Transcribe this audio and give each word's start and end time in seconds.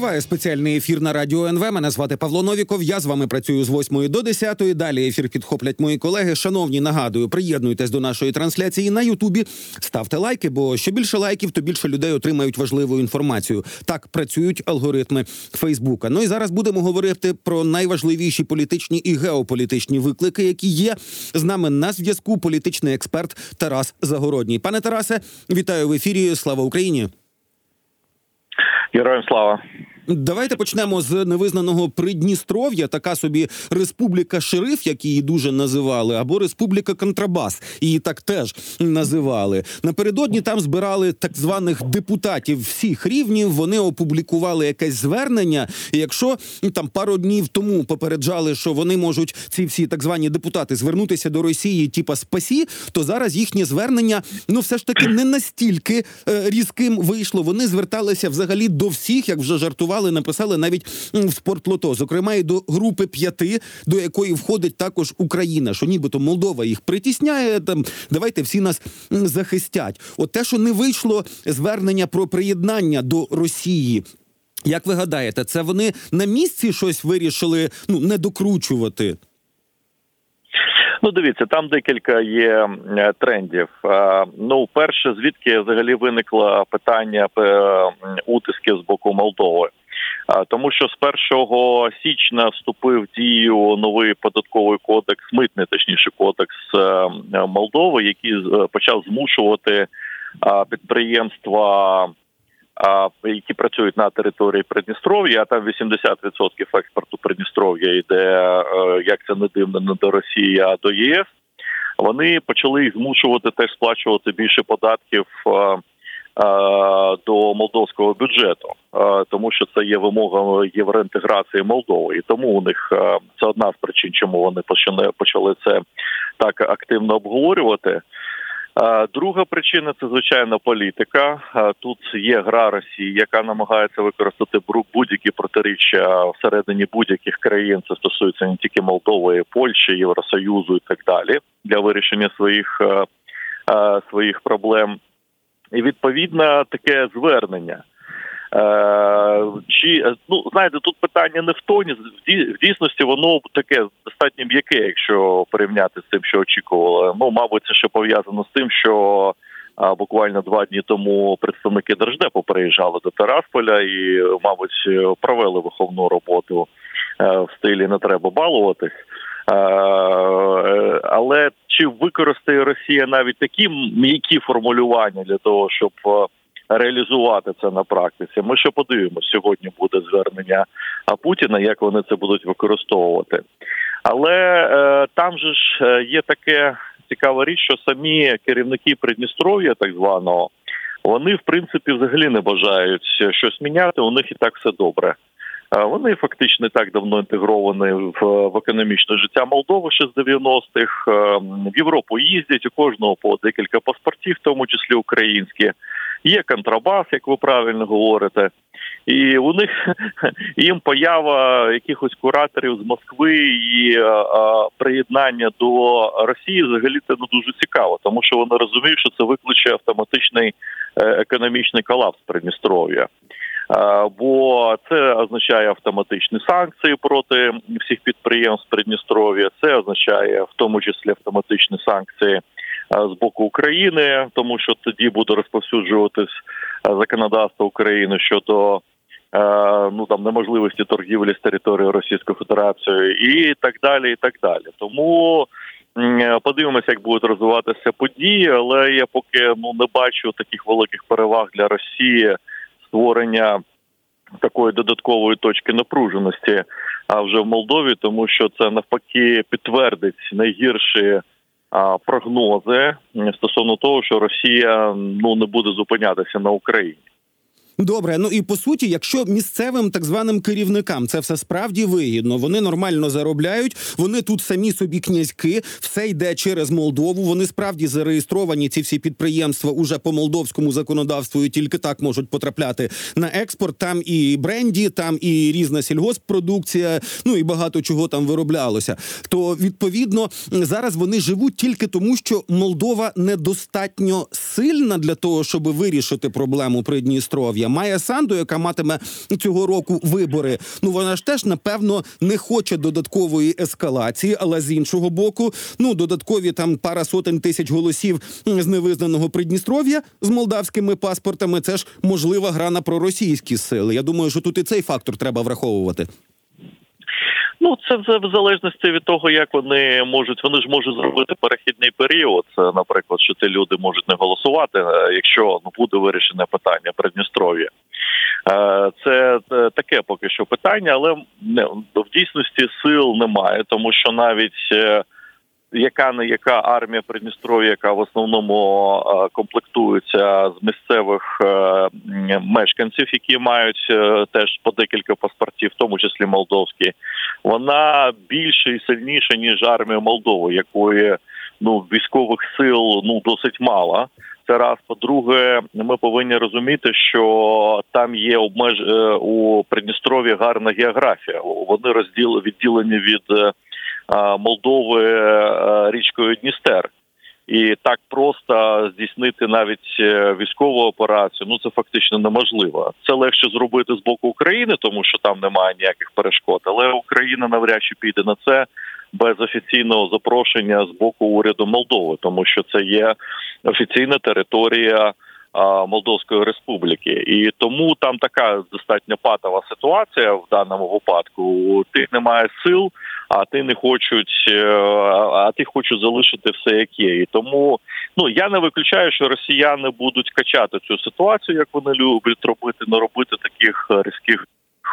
Триває 0.00 0.20
спеціальний 0.20 0.76
ефір 0.76 1.00
на 1.00 1.12
радіо 1.12 1.46
НВ. 1.46 1.72
Мене 1.72 1.90
звати 1.90 2.16
Павло 2.16 2.42
Новіков. 2.42 2.82
Я 2.82 3.00
з 3.00 3.06
вами 3.06 3.26
працюю 3.26 3.64
з 3.64 3.70
8 3.70 4.08
до 4.08 4.22
10. 4.22 4.62
Далі 4.74 5.08
ефір 5.08 5.28
підхоплять 5.28 5.80
мої 5.80 5.98
колеги. 5.98 6.34
Шановні, 6.34 6.80
нагадую, 6.80 7.28
приєднуйтесь 7.28 7.90
до 7.90 8.00
нашої 8.00 8.32
трансляції 8.32 8.90
на 8.90 9.02
Ютубі. 9.02 9.44
Ставте 9.80 10.16
лайки, 10.16 10.50
бо 10.50 10.76
що 10.76 10.90
більше 10.90 11.18
лайків, 11.18 11.50
то 11.50 11.60
більше 11.60 11.88
людей 11.88 12.12
отримають 12.12 12.58
важливу 12.58 13.00
інформацію. 13.00 13.64
Так 13.84 14.08
працюють 14.08 14.62
алгоритми 14.66 15.24
Фейсбука. 15.52 16.10
Ну 16.10 16.22
і 16.22 16.26
зараз 16.26 16.50
будемо 16.50 16.80
говорити 16.80 17.34
про 17.34 17.64
найважливіші 17.64 18.44
політичні 18.44 18.98
і 18.98 19.16
геополітичні 19.16 19.98
виклики, 19.98 20.44
які 20.44 20.68
є 20.68 20.96
з 21.34 21.44
нами 21.44 21.70
на 21.70 21.92
зв'язку. 21.92 22.38
Політичний 22.38 22.94
експерт 22.94 23.54
Тарас 23.58 23.94
Загородній. 24.02 24.58
Пане 24.58 24.80
Тарасе, 24.80 25.20
вітаю 25.50 25.88
в 25.88 25.92
ефірі. 25.92 26.36
Слава 26.36 26.64
Україні. 26.64 27.08
Героям 28.92 29.22
слава. 29.28 29.62
Давайте 30.16 30.56
почнемо 30.56 31.02
з 31.02 31.24
невизнаного 31.24 31.90
Придністров'я, 31.90 32.86
така 32.86 33.16
собі 33.16 33.48
республіка 33.70 34.40
шериф, 34.40 34.86
як 34.86 35.04
її 35.04 35.22
дуже 35.22 35.52
називали, 35.52 36.16
або 36.16 36.38
республіка 36.38 36.94
Контрабас, 36.94 37.62
її 37.80 37.98
так 37.98 38.22
теж 38.22 38.54
називали. 38.80 39.64
Напередодні 39.82 40.40
там 40.40 40.60
збирали 40.60 41.12
так 41.12 41.36
званих 41.36 41.82
депутатів 41.82 42.62
всіх 42.62 43.06
рівнів. 43.06 43.52
Вони 43.52 43.78
опублікували 43.78 44.66
якесь 44.66 44.94
звернення. 44.94 45.68
І 45.92 45.98
Якщо 45.98 46.38
ну, 46.62 46.70
там 46.70 46.88
пару 46.88 47.18
днів 47.18 47.48
тому 47.48 47.84
попереджали, 47.84 48.54
що 48.54 48.72
вони 48.72 48.96
можуть 48.96 49.34
ці 49.48 49.64
всі 49.64 49.86
так 49.86 50.02
звані 50.02 50.30
депутати 50.30 50.76
звернутися 50.76 51.30
до 51.30 51.42
Росії, 51.42 51.88
типа 51.88 52.16
спасі, 52.16 52.68
то 52.92 53.04
зараз 53.04 53.36
їхнє 53.36 53.64
звернення 53.64 54.22
ну 54.48 54.60
все 54.60 54.78
ж 54.78 54.86
таки 54.86 55.08
не 55.08 55.24
настільки 55.24 56.04
е, 56.28 56.50
різким 56.50 56.98
вийшло. 56.98 57.42
Вони 57.42 57.66
зверталися 57.66 58.28
взагалі 58.28 58.68
до 58.68 58.88
всіх, 58.88 59.28
як 59.28 59.38
вже 59.38 59.58
жартували 59.58 59.99
написали, 60.00 60.30
написали 60.30 60.56
навіть 60.56 60.86
в 61.12 61.32
спортлото, 61.32 61.94
зокрема 61.94 62.34
і 62.34 62.42
до 62.42 62.62
групи 62.68 63.06
п'яти, 63.06 63.60
до 63.86 64.00
якої 64.00 64.32
входить 64.32 64.76
також 64.76 65.14
Україна, 65.18 65.74
що 65.74 65.86
нібито 65.86 66.18
Молдова 66.18 66.64
їх 66.64 66.80
притісняє. 66.80 67.60
Там 67.60 67.84
давайте 68.10 68.42
всі 68.42 68.60
нас 68.60 68.82
захистять. 69.10 70.00
От 70.18 70.32
те, 70.32 70.44
що 70.44 70.58
не 70.58 70.72
вийшло 70.72 71.24
звернення 71.46 72.06
про 72.06 72.26
приєднання 72.26 73.02
до 73.02 73.26
Росії. 73.30 74.04
Як 74.64 74.86
ви 74.86 74.94
гадаєте, 74.94 75.44
це 75.44 75.62
вони 75.62 75.92
на 76.12 76.24
місці 76.24 76.72
щось 76.72 77.04
вирішили 77.04 77.68
ну 77.88 78.00
не 78.00 78.18
докручувати? 78.18 79.16
Ну, 81.02 81.10
дивіться, 81.10 81.46
там 81.46 81.68
декілька 81.68 82.20
є 82.20 82.68
трендів. 83.18 83.68
Ну, 84.38 84.68
перше, 84.72 85.14
звідки 85.14 85.60
взагалі 85.60 85.94
виникло 85.94 86.64
питання 86.70 87.28
утисків 88.26 88.78
з 88.78 88.86
боку 88.86 89.14
Молдови 89.14 89.68
тому 90.48 90.72
що 90.72 90.86
з 90.88 90.96
1 91.32 91.92
січня 92.02 92.48
вступив 92.48 93.02
в 93.02 93.06
дію 93.20 93.76
новий 93.78 94.14
податковий 94.14 94.78
кодекс, 94.82 95.32
митний 95.32 95.66
точніше 95.70 96.10
кодекс 96.18 96.56
е, 96.74 97.46
Молдови, 97.46 98.04
який 98.04 98.32
е, 98.32 98.66
почав 98.72 99.02
змушувати 99.06 99.86
підприємства. 100.70 102.08
Які 103.24 103.54
працюють 103.54 103.96
на 103.96 104.10
території 104.10 104.62
Придністров'я, 104.68 105.42
а 105.42 105.44
там 105.44 105.64
80% 105.64 106.16
експорту 106.74 107.18
Придністров'я 107.22 107.94
йде, 107.98 108.40
е, 108.60 109.02
як 109.06 109.18
це 109.26 109.34
не 109.34 109.48
дивно, 109.54 109.80
не 109.80 109.94
до 110.00 110.10
Росії, 110.10 110.60
а 110.60 110.76
до 110.82 110.92
ЄС. 110.92 111.26
Вони 111.98 112.40
почали 112.46 112.92
змушувати 112.94 113.50
теж 113.56 113.72
сплачувати 113.72 114.32
більше 114.32 114.62
податків 114.62 115.26
Е, 115.46 115.78
до 117.26 117.54
молдовського 117.54 118.14
бюджету, 118.14 118.68
е, 118.94 119.24
тому 119.30 119.52
що 119.52 119.64
це 119.74 119.84
є 119.84 119.98
вимога 119.98 120.66
євроінтеграції 120.74 121.62
Молдови, 121.62 122.16
і 122.16 122.20
тому 122.20 122.48
у 122.48 122.60
них 122.60 122.88
е, 122.92 123.18
це 123.40 123.46
одна 123.46 123.72
з 123.72 123.80
причин, 123.80 124.10
чому 124.12 124.40
вони 124.42 124.62
почали 125.16 125.54
це 125.64 125.80
так 126.38 126.60
активно 126.60 127.14
обговорювати. 127.14 128.00
Друга 129.14 129.44
причина 129.44 129.94
це 130.00 130.08
звичайно 130.08 130.58
політика. 130.58 131.40
Тут 131.78 131.98
є 132.14 132.40
гра 132.40 132.70
Росії, 132.70 133.12
яка 133.12 133.42
намагається 133.42 134.02
використати 134.02 134.58
будь-які 134.94 135.30
протиріччя 135.30 136.24
всередині 136.30 136.86
будь-яких 136.92 137.34
країн. 137.34 137.82
Це 137.88 137.94
стосується 137.94 138.46
не 138.46 138.56
тільки 138.56 138.82
Молдови, 138.82 139.42
Польщі, 139.50 139.92
Євросоюзу 139.92 140.76
і 140.76 140.80
так 140.88 140.98
далі 141.06 141.38
для 141.64 141.80
вирішення 141.80 142.30
своїх 142.36 142.80
своїх 144.10 144.40
проблем 144.40 144.98
і 145.72 145.82
відповідно 145.82 146.64
таке 146.64 147.08
звернення. 147.14 147.82
Е, 148.54 149.44
Чи 149.68 150.14
ну 150.28 150.44
знаєте, 150.52 150.78
тут 150.82 150.96
питання 151.00 151.42
не 151.42 151.52
в 151.52 151.60
тоні 151.64 151.92
в 151.92 152.66
дійсності 152.66 153.04
воно 153.04 153.40
таке 153.52 153.86
достатньо 154.04 154.44
м'яке, 154.44 154.86
якщо 154.86 155.44
порівняти 155.50 156.00
з 156.00 156.04
тим, 156.10 156.20
що 156.24 156.38
очікували. 156.38 157.14
Ну, 157.20 157.30
мабуть, 157.30 157.62
це 157.66 157.74
ще 157.74 157.88
пов'язано 157.88 158.44
з 158.44 158.52
тим, 158.54 158.70
що 158.70 159.34
а, 159.76 159.94
буквально 159.94 160.42
два 160.42 160.64
дні 160.64 160.82
тому 160.86 161.38
представники 161.40 161.94
держдепу 161.94 162.42
приїжджали 162.42 162.98
до 163.04 163.10
Тарасполя 163.10 163.80
і, 163.80 164.22
мабуть, 164.44 165.16
провели 165.20 165.60
виховну 165.60 166.08
роботу 166.08 166.68
е, 167.20 167.24
в 167.24 167.48
стилі 167.58 167.86
не 167.86 167.98
треба 167.98 168.30
балуватись. 168.30 168.92
Е, 169.50 169.54
але 171.02 171.50
чи 171.66 171.86
використає 171.86 172.64
Росія 172.64 173.06
навіть 173.06 173.38
такі 173.38 173.68
м'які 173.96 174.38
формулювання 174.38 175.24
для 175.24 175.38
того, 175.38 175.70
щоб 175.70 175.92
е, 176.06 176.26
реалізувати 176.68 177.52
це 177.60 177.70
на 177.70 177.84
практиці? 177.84 178.42
Ми 178.42 178.56
ще 178.56 178.70
подивимося, 178.70 179.28
сьогодні 179.32 179.70
буде 179.78 180.00
звернення 180.00 180.64
Путіна, 181.22 181.58
як 181.58 181.82
вони 181.82 182.02
це 182.08 182.16
будуть 182.16 182.46
використовувати. 182.46 183.40
Але 184.02 184.34
е, 184.70 185.06
там 185.14 185.38
же 185.38 185.54
ж 185.54 186.02
є 186.08 186.22
таке 186.22 186.76
цікава 187.08 187.44
річ, 187.44 187.58
що 187.58 187.74
самі 187.88 188.36
керівники 188.46 188.94
Придністров'я, 189.00 189.74
так 189.74 189.92
званого, 189.92 190.50
вони 191.04 191.34
в 191.34 191.40
принципі 191.44 191.92
взагалі 191.92 192.28
не 192.28 192.40
бажають 192.40 193.04
щось 193.30 193.60
міняти. 193.60 194.00
У 194.00 194.10
них 194.10 194.32
і 194.32 194.34
так 194.34 194.56
все 194.56 194.70
добре. 194.78 195.14
Вони 195.76 196.14
фактично 196.14 196.68
так 196.68 196.92
давно 196.92 197.18
інтегровані 197.18 197.92
в, 197.92 198.48
в 198.48 198.56
економічне 198.56 199.16
життя 199.18 199.44
Молдови 199.44 199.90
ще 199.90 200.06
з 200.06 200.18
90-х. 200.20 201.10
В 201.74 201.78
Європу 201.78 202.18
їздять 202.18 202.66
у 202.66 202.70
кожного 202.70 203.16
по 203.16 203.38
декілька 203.42 203.80
паспортів, 203.80 204.36
в 204.40 204.44
тому 204.44 204.66
числі 204.66 204.94
українські. 204.94 205.72
Є 206.24 206.42
контрабас, 206.42 207.06
як 207.12 207.28
ви 207.28 207.36
правильно 207.36 207.86
говорите, 207.86 208.50
і 209.06 209.38
у 209.38 209.52
них 209.52 209.70
їм 210.56 210.80
поява 210.80 211.72
якихось 211.72 212.14
кураторів 212.14 212.78
з 212.82 212.86
Москви 212.86 213.36
і 213.74 213.98
а, 213.98 214.68
приєднання 214.78 215.50
до 215.60 216.02
Росії 216.26 216.62
взагалі 216.62 216.98
це 217.08 217.14
не 217.20 217.26
дуже 217.32 217.52
цікаво, 217.60 217.98
тому 218.02 218.22
що 218.22 218.36
вони 218.36 218.56
розуміють, 218.56 218.98
що 218.98 219.10
це 219.18 219.24
викличе 219.24 219.72
автоматичний 219.72 220.54
е, 220.96 221.06
економічний 221.06 221.82
колапс 221.82 222.18
Придністров'я. 222.26 223.06
Бо 224.18 224.74
це 224.88 225.14
означає 225.14 225.68
автоматичні 225.68 226.38
санкції 226.48 226.96
проти 227.02 227.52
всіх 227.80 228.00
підприємств 228.04 228.68
Придністров'я. 228.70 229.48
Це 229.62 229.74
означає 229.76 230.42
в 230.42 230.52
тому 230.56 230.80
числі 230.80 231.10
автоматичні 231.10 231.78
санкції 231.84 232.40
з 232.90 233.18
боку 233.20 233.44
України, 233.44 234.26
тому 234.32 234.58
що 234.58 234.72
тоді 234.80 235.08
буде 235.10 235.34
розповсюджуватись 235.34 236.42
законодавство 236.84 237.66
України 237.66 238.18
щодо. 238.18 238.80
Ну 239.92 240.06
там 240.08 240.22
неможливості 240.22 240.84
торгівлі 240.84 241.34
з 241.34 241.40
території 241.40 241.90
Російської 241.90 242.36
Федерації 242.36 243.14
і 243.28 243.54
так 243.60 243.74
далі, 243.82 244.12
і 244.12 244.16
так 244.16 244.32
далі. 244.42 244.64
Тому 244.78 245.46
подивимося, 246.42 246.86
як 246.88 247.02
будуть 247.02 247.24
розвиватися 247.24 247.92
події, 247.96 248.50
але 248.50 248.90
я 248.90 249.06
поки 249.12 249.54
ну 249.56 249.72
не 249.74 249.86
бачу 249.94 250.32
таких 250.32 250.66
великих 250.66 251.04
переваг 251.08 251.48
для 251.54 251.68
Росії 251.68 252.36
створення 252.90 253.60
такої 254.40 254.72
додаткової 254.72 255.36
точки 255.36 255.72
напруженості, 255.72 256.64
а 257.08 257.20
вже 257.20 257.40
в 257.40 257.46
Молдові, 257.46 257.94
тому 258.00 258.28
що 258.28 258.48
це 258.58 258.70
навпаки 258.70 259.42
підтвердить 259.50 260.30
найгірші 260.32 261.20
прогнози 262.06 262.94
стосовно 263.34 263.76
того, 263.76 264.02
що 264.02 264.18
Росія 264.18 264.94
ну 264.96 265.36
не 265.36 265.46
буде 265.46 265.70
зупинятися 265.70 266.38
на 266.38 266.50
Україні. 266.50 267.09
Добре, 267.80 268.18
ну 268.18 268.28
і 268.28 268.42
по 268.42 268.56
суті, 268.56 268.88
якщо 268.88 269.24
місцевим 269.24 269.90
так 269.90 270.04
званим 270.04 270.40
керівникам 270.40 271.08
це 271.08 271.20
все 271.20 271.36
справді 271.36 271.84
вигідно, 271.84 272.38
вони 272.38 272.60
нормально 272.60 273.10
заробляють, 273.10 273.76
вони 273.96 274.22
тут 274.22 274.40
самі 274.40 274.72
собі 274.72 275.00
князьки, 275.00 275.62
все 275.80 276.08
йде 276.08 276.34
через 276.34 276.70
Молдову. 276.70 277.22
Вони 277.22 277.46
справді 277.46 277.86
зареєстровані. 277.86 278.68
Ці 278.68 278.80
всі 278.80 278.98
підприємства 278.98 279.70
уже 279.70 279.98
по 279.98 280.12
молдовському 280.12 280.72
законодавству 280.72 281.44
і 281.44 281.48
тільки 281.48 281.78
так 281.78 282.02
можуть 282.02 282.28
потрапляти 282.28 282.90
на 283.16 283.26
експорт. 283.26 283.78
Там 283.78 284.02
і 284.04 284.36
бренді, 284.36 284.88
там 284.88 285.18
і 285.20 285.52
різна 285.52 285.82
сільгосппродукція, 285.82 287.00
ну 287.24 287.36
і 287.36 287.42
багато 287.42 287.82
чого 287.82 288.08
там 288.08 288.26
вироблялося. 288.26 288.96
То 289.28 289.56
відповідно 289.56 290.30
зараз 290.52 290.96
вони 290.96 291.20
живуть 291.20 291.56
тільки 291.56 291.86
тому, 291.86 292.16
що 292.16 292.44
Молдова 292.48 293.12
недостатньо 293.16 294.26
сильна 294.32 294.98
для 294.98 295.14
того, 295.14 295.44
щоб 295.44 295.68
вирішити 295.68 296.30
проблему 296.30 296.82
Придністров'я 296.82 297.69
Майя 297.70 297.98
Санду, 297.98 298.34
яка 298.34 298.58
матиме 298.58 298.98
цього 299.38 299.66
року 299.66 300.00
вибори. 300.02 300.58
Ну 300.82 300.90
вона 300.90 301.16
ж 301.16 301.26
теж 301.26 301.44
напевно 301.44 302.04
не 302.20 302.36
хоче 302.36 302.76
додаткової 302.76 303.56
ескалації, 303.60 304.36
але 304.40 304.60
з 304.60 304.72
іншого 304.72 305.10
боку, 305.10 305.54
ну 305.78 305.94
додаткові 305.94 306.52
там 306.52 306.76
пара 306.76 307.04
сотень 307.04 307.40
тисяч 307.40 307.70
голосів 307.70 308.20
з 308.46 308.66
невизнаного 308.66 309.30
Придністров'я 309.30 310.02
з 310.22 310.28
молдавськими 310.28 310.96
паспортами. 310.96 311.60
Це 311.60 311.76
ж 311.76 311.86
можлива 312.02 312.50
гра 312.50 312.70
на 312.70 312.82
проросійські 312.82 313.56
сили. 313.56 313.94
Я 313.94 314.02
думаю, 314.02 314.30
що 314.30 314.40
тут 314.40 314.58
і 314.58 314.62
цей 314.62 314.82
фактор 314.82 315.16
треба 315.16 315.42
враховувати. 315.42 316.06
Ну, 317.62 317.76
це 317.88 317.96
вже 317.96 318.18
в 318.18 318.30
залежності 318.34 318.90
від 318.90 319.04
того, 319.04 319.30
як 319.30 319.54
вони 319.54 320.04
можуть. 320.04 320.44
Вони 320.44 320.60
ж 320.60 320.68
можуть 320.68 320.94
зробити 320.94 321.34
перехідний 321.40 321.90
період. 321.90 322.44
Це, 322.56 322.62
наприклад, 322.62 323.20
що 323.20 323.34
ці 323.34 323.46
люди 323.46 323.76
можуть 323.78 324.08
не 324.08 324.14
голосувати, 324.14 324.78
е, 324.78 325.12
якщо 325.12 325.60
ну 325.64 325.72
буде 325.78 325.96
вирішене 325.96 326.44
питання 326.50 326.92
Придністров'я. 326.96 327.68
Е, 328.50 328.90
Це 329.04 329.40
е, 329.52 329.70
таке 329.74 330.02
поки 330.06 330.28
що 330.28 330.46
питання, 330.46 330.92
але 330.92 331.12
в 331.94 332.10
дійсності 332.14 332.68
сил 332.82 333.14
немає, 333.16 333.64
тому 333.68 333.92
що 333.92 334.12
навіть 334.12 334.52
яка 335.72 336.12
не 336.12 336.26
яка 336.26 336.60
армія 336.64 337.02
Придністров'я, 337.06 337.68
яка 337.68 337.92
в 337.92 337.98
основному 337.98 338.94
е, 339.06 339.28
комплектується 339.32 340.50
з 340.50 340.62
місцевих 340.62 341.38
е, 341.44 341.88
мешканців, 342.40 343.06
які 343.12 343.38
мають 343.38 343.86
е, 343.90 344.24
теж 344.32 344.60
по 344.62 344.70
декілька 344.70 345.14
паспортів, 345.14 345.70
в 345.70 345.78
тому 345.78 345.98
числі 345.98 346.26
молдовські, 346.26 346.92
вона 347.44 348.12
більше 348.28 348.70
і 348.70 348.80
сильніша 348.86 349.36
ніж 349.36 349.62
армія 349.62 350.00
Молдови, 350.00 350.54
якої 350.54 351.16
ну 351.60 351.78
військових 351.78 352.38
сил 352.56 353.02
ну 353.04 353.22
досить 353.24 353.60
мало. 353.60 354.08
Це 354.46 354.58
раз. 354.58 354.78
По-друге, 354.86 355.60
ми 355.74 355.96
повинні 355.96 356.36
розуміти, 356.36 356.90
що 356.94 357.80
там 357.92 358.14
є 358.14 358.36
обмеж 358.36 358.80
у 359.20 359.64
Придністров'ї 359.68 360.34
гарна 360.40 360.72
географія. 360.78 361.40
Вони 361.44 361.92
розділ 361.92 362.42
відділені 362.46 362.98
від 362.98 363.52
Молдови 364.38 365.04
е, 365.04 365.90
річкою 365.90 366.34
Дністер. 366.34 366.88
І 367.46 367.74
так 367.82 367.98
просто 368.08 368.90
здійснити 368.94 369.46
навіть 369.46 369.96
е, 370.00 370.36
військову 370.40 370.80
операцію, 370.80 371.46
ну 371.50 371.58
це 371.58 371.70
фактично 371.70 372.18
неможливо. 372.18 372.92
Це 373.06 373.14
легше 373.14 373.48
зробити 373.52 373.94
з 373.94 374.02
боку 374.04 374.28
України, 374.28 374.74
тому 374.80 375.04
що 375.04 375.18
там 375.18 375.40
немає 375.40 375.74
ніяких 375.78 376.10
перешкод. 376.10 376.60
Але 376.64 376.92
Україна 376.92 377.48
навряд 377.48 377.82
чи 377.82 377.94
піде 378.00 378.22
на 378.26 378.36
це 378.46 378.66
без 379.12 379.40
офіційного 379.40 380.08
запрошення 380.12 380.86
з 380.86 380.98
боку 380.98 381.26
уряду 381.26 381.66
Молдови, 381.66 382.16
тому 382.20 382.44
що 382.44 382.62
це 382.62 382.82
є 382.82 383.14
офіційна 383.64 384.18
територія 384.22 385.12
Молдовської 385.88 386.44
республіки, 386.44 387.24
і 387.26 387.50
тому 387.58 387.94
там 388.00 388.18
така 388.18 388.62
достатньо 388.72 389.16
патова 389.22 389.62
ситуація 389.68 390.32
в 390.32 390.44
даному 390.50 390.88
випадку. 390.88 391.84
Ти 391.92 392.06
не 392.12 392.20
немає 392.20 392.48
сил, 392.66 392.90
а 393.28 393.44
ти 393.44 393.62
не 393.62 393.74
хочуть, 393.74 394.44
е, 394.48 394.66
а 395.32 395.52
ти 395.56 395.64
хочуть 395.64 396.00
залишити 396.00 396.50
все 396.50 396.76
як 396.76 396.98
є. 396.98 397.22
І 397.22 397.26
тому 397.26 397.78
ну 398.16 398.28
я 398.28 398.48
не 398.48 398.58
виключаю, 398.58 399.12
що 399.12 399.28
росіяни 399.28 399.90
будуть 399.90 400.30
качати 400.30 400.78
цю 400.78 400.98
ситуацію, 400.98 401.58
як 401.58 401.68
вони 401.72 401.92
люблять 401.92 402.44
робити, 402.44 402.84
не 402.88 402.98
робити 402.98 403.36
таких 403.42 403.86
різких 403.90 404.46